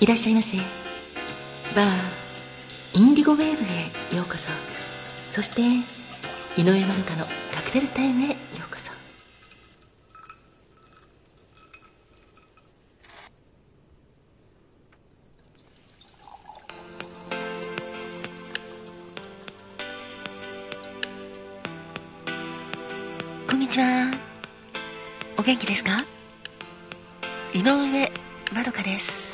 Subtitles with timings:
[0.00, 0.56] いらっしゃいませ。
[1.76, 1.88] バー
[2.94, 3.62] インディゴウェーブ
[4.14, 4.48] へようこそ。
[5.30, 5.60] そして
[6.56, 8.34] 井上まるかのカクテルタイムへよ
[8.66, 8.90] うこそ。
[23.50, 24.18] こんにちは。
[25.36, 26.06] お元気ですか？
[27.52, 28.10] 井上
[28.54, 29.29] まどかです。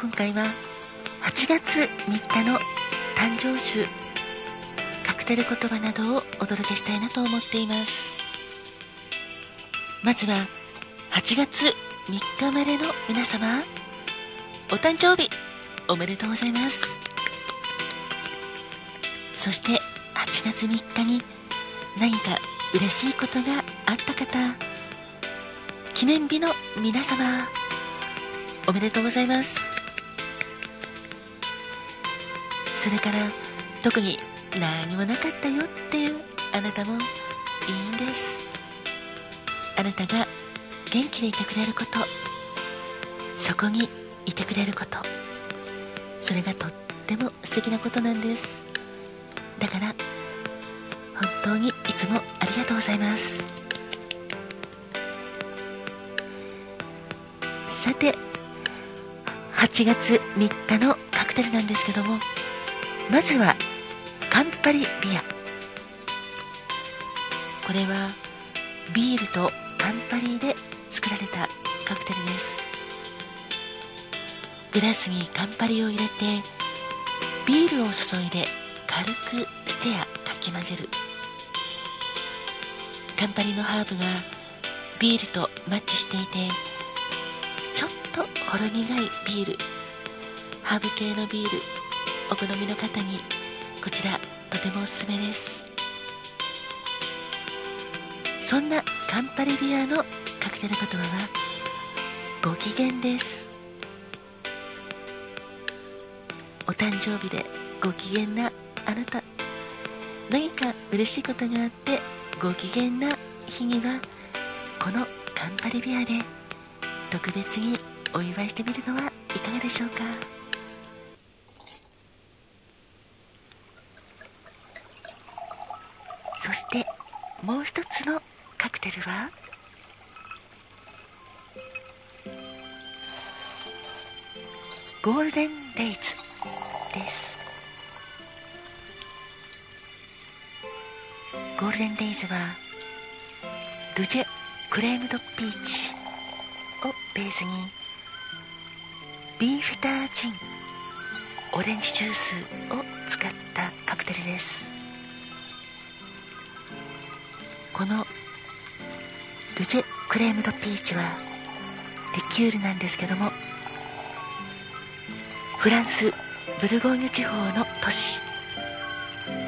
[0.00, 0.44] 今回は
[1.22, 2.60] 8月3日の
[3.16, 3.84] 誕生週
[5.04, 8.16] カクテル言葉などをお届けしたいなと思っています。
[10.04, 10.36] まずは
[11.10, 13.64] 8月3日生まれの皆様
[14.70, 15.28] お誕生日
[15.88, 17.00] おめでとうございます。
[19.32, 19.80] そして
[20.14, 21.22] 8月3日に
[21.98, 22.38] 何か
[22.72, 24.38] 嬉しいことがあった方
[25.92, 27.48] 記念日の皆様
[28.68, 29.67] おめでとうございます。
[32.78, 33.18] それから
[33.82, 34.18] 特に
[34.58, 36.20] 何もなかったよっていう
[36.54, 36.96] あなたもい
[37.72, 38.40] いんです。
[39.76, 40.26] あなたが
[40.90, 41.98] 元気でいてくれること
[43.36, 43.88] そこに
[44.26, 44.98] いてくれること。
[46.20, 46.72] それがとっ
[47.06, 48.62] ても素敵なことなんです。
[49.58, 49.88] だから
[51.14, 53.44] 本当にいつもありがとうございます。
[57.66, 58.14] さて
[59.54, 62.18] 8月3日のカクテルなんですけども
[63.10, 63.56] まずは
[64.30, 65.22] カンパリビア。
[67.66, 68.10] これは
[68.94, 70.54] ビールとカンパリで
[70.90, 71.48] 作られた
[71.86, 72.70] カクテルです。
[74.72, 76.10] グラスにカンパリを入れて
[77.46, 78.46] ビールを注いで
[78.86, 80.88] 軽くステやかき混ぜる。
[83.18, 84.04] カンパリのハーブが
[85.00, 86.48] ビールとマッチしていて
[87.74, 88.84] ちょっとほろ苦い
[89.26, 89.58] ビール。
[90.62, 91.77] ハーブ系のビール
[92.30, 93.18] お好みの方に
[93.82, 94.18] こちら
[94.50, 95.64] とてもおすすめです。
[98.40, 99.98] そんなカンパリビアの
[100.40, 101.28] カクテル言葉は
[102.42, 103.48] ご機嫌です。
[106.66, 107.44] お誕生日で
[107.82, 108.50] ご機嫌な
[108.86, 109.22] あなた。
[110.30, 112.00] 何か嬉しいことがあって
[112.40, 113.16] ご機嫌な
[113.46, 114.00] 日には
[114.82, 116.12] このカンパリビアで
[117.10, 117.78] 特別に
[118.14, 119.96] お祝いしてみるのはいかがでしょうか
[126.34, 126.86] そして
[127.42, 128.20] もう一つの
[128.58, 129.30] カクテルは？
[135.02, 135.98] ゴールデンデイズ
[136.92, 137.38] です。
[141.58, 142.36] ゴールデンデイズは
[143.96, 144.26] ルジェ
[144.70, 145.94] クレームドピーチ
[146.84, 147.50] をベースに
[149.38, 150.34] ビーフタージン
[151.52, 152.34] オレンジジュース
[152.72, 154.77] を使ったカクテルです。
[157.78, 158.04] この
[159.56, 161.02] ルジェクレームドピーチは
[162.16, 163.30] リキュールなんですけども
[165.58, 166.12] フランス
[166.60, 168.20] ブルゴーニュ地方の都市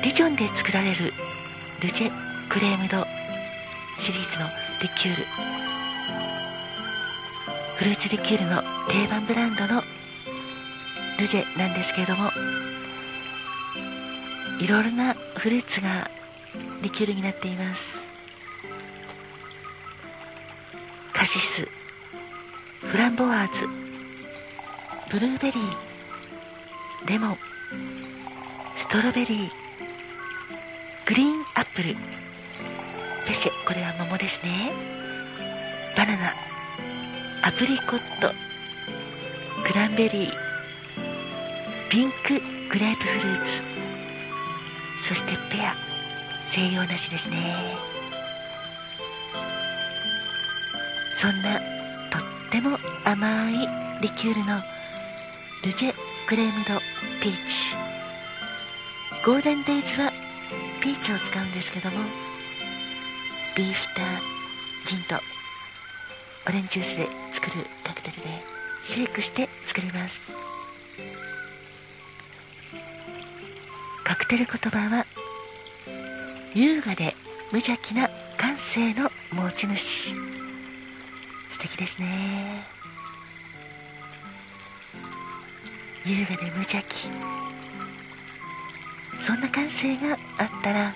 [0.04, 1.12] リジョンで作られる
[1.82, 2.12] ルジェ
[2.48, 3.04] クレームド
[3.98, 4.46] シリーズの
[4.80, 5.24] リキュール。
[7.78, 9.82] フルーツリキュールの定番ブランドの
[11.18, 12.30] ルジェなんですけれども
[14.60, 16.08] いろいろなフルーツが
[16.80, 18.09] リキュールになっています。
[21.20, 21.68] カシス
[22.80, 23.66] フランボワーズ
[25.10, 27.38] ブルーベリーレモン
[28.74, 29.50] ストロベリー
[31.06, 31.94] グリーンアップル
[33.26, 34.72] ペシェこれは桃ですね。
[35.94, 36.32] バナナ
[37.42, 38.32] アプリコット
[39.62, 40.30] クランベリー
[41.90, 43.62] ピンクグレープフルーツ
[45.06, 45.74] そしてペア
[46.46, 47.89] 西洋梨ですね。
[51.20, 51.60] そんな
[52.08, 53.68] とっても甘い
[54.00, 54.58] リキュールの
[55.62, 55.94] ルジェ
[56.26, 56.80] クレームド
[57.20, 57.76] ピーチ。
[59.22, 60.10] ゴールデンデイズは
[60.80, 61.98] ピーチを使うんですけども
[63.54, 64.06] ビーフター
[64.86, 65.16] ジンと
[66.48, 68.22] オレンジジュースで作るカクテルで
[68.82, 70.22] シェイクして作ります。
[74.04, 75.04] カクテル言葉は
[76.54, 77.14] 優雅で
[77.52, 78.08] 無邪気な
[78.38, 80.14] 感性の持ち主。
[81.60, 82.64] 敵ですね。
[86.06, 87.10] 優雅で無邪気。
[89.20, 90.94] そんな感性があったら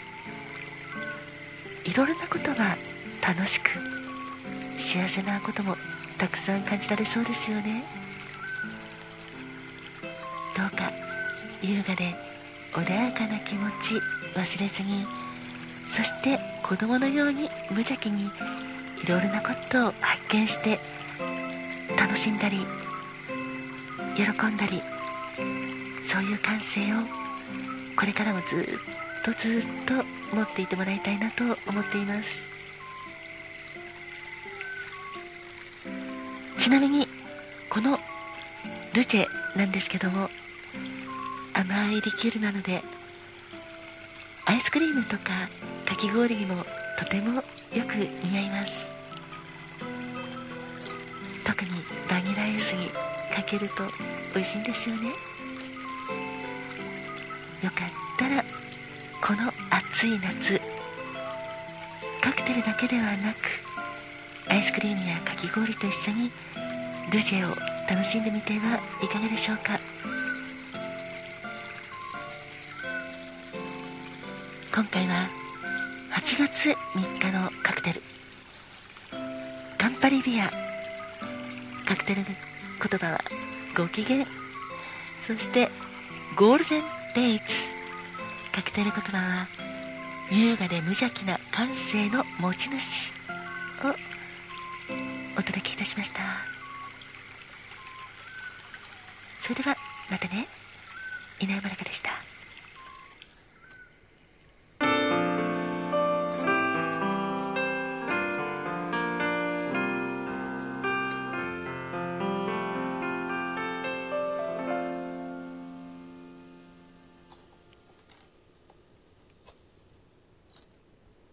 [1.85, 2.79] いろいろなことが
[3.21, 3.73] 楽しく
[4.79, 5.77] 幸せなことも
[6.17, 7.85] たくさん感じられそうですよね。
[10.57, 10.91] どうか
[11.63, 12.15] 優雅で
[12.73, 14.01] 穏やかな気持ち
[14.35, 15.07] 忘れずに
[15.89, 18.31] そして子供のように無邪気に
[19.05, 20.81] いろいろなことを発見して
[21.99, 22.57] 楽しんだり
[24.17, 24.83] 喜んだり
[26.03, 26.97] そういう感性を
[27.97, 28.65] これからもずっ
[29.23, 29.93] とずっと
[30.35, 32.49] 持っていてもらいたいなと思っています。
[36.57, 37.07] ちなみに
[37.69, 37.99] この
[38.95, 40.31] ルチェなんですけども
[41.53, 42.83] 甘いリキュールなので
[44.47, 45.25] アイスクリームとか
[45.85, 46.65] かき氷にも
[46.99, 48.94] とてもよく似合います。
[52.65, 52.89] スに
[53.31, 53.75] かけると
[54.35, 55.09] 美味しいんですよね。
[57.63, 57.89] よかっ
[58.19, 58.45] たら
[59.21, 60.61] この暑い夏
[62.23, 63.39] カクテルだけではなく
[64.49, 66.31] アイスクリームやかき氷と一緒に
[67.11, 67.55] ルジェを
[67.89, 69.79] 楽しんでみてはいかがでしょうか。
[74.75, 75.29] 今回は
[76.13, 78.03] 8月3日のカクテル。
[79.79, 80.51] カンパリビア。
[81.87, 82.25] カクテル
[82.79, 83.21] 言葉は
[83.77, 84.27] ご機嫌。
[85.19, 85.71] そして
[86.37, 86.83] ゴールデン
[87.15, 87.45] デイツ
[88.53, 89.49] カクテル言葉は
[90.31, 93.13] 優雅で無邪気な感性の持ち主
[93.85, 93.95] を
[95.39, 96.21] お届けいたしました。
[99.41, 99.77] それでは
[100.11, 100.49] またね。
[101.41, 102.11] 稲山中でした。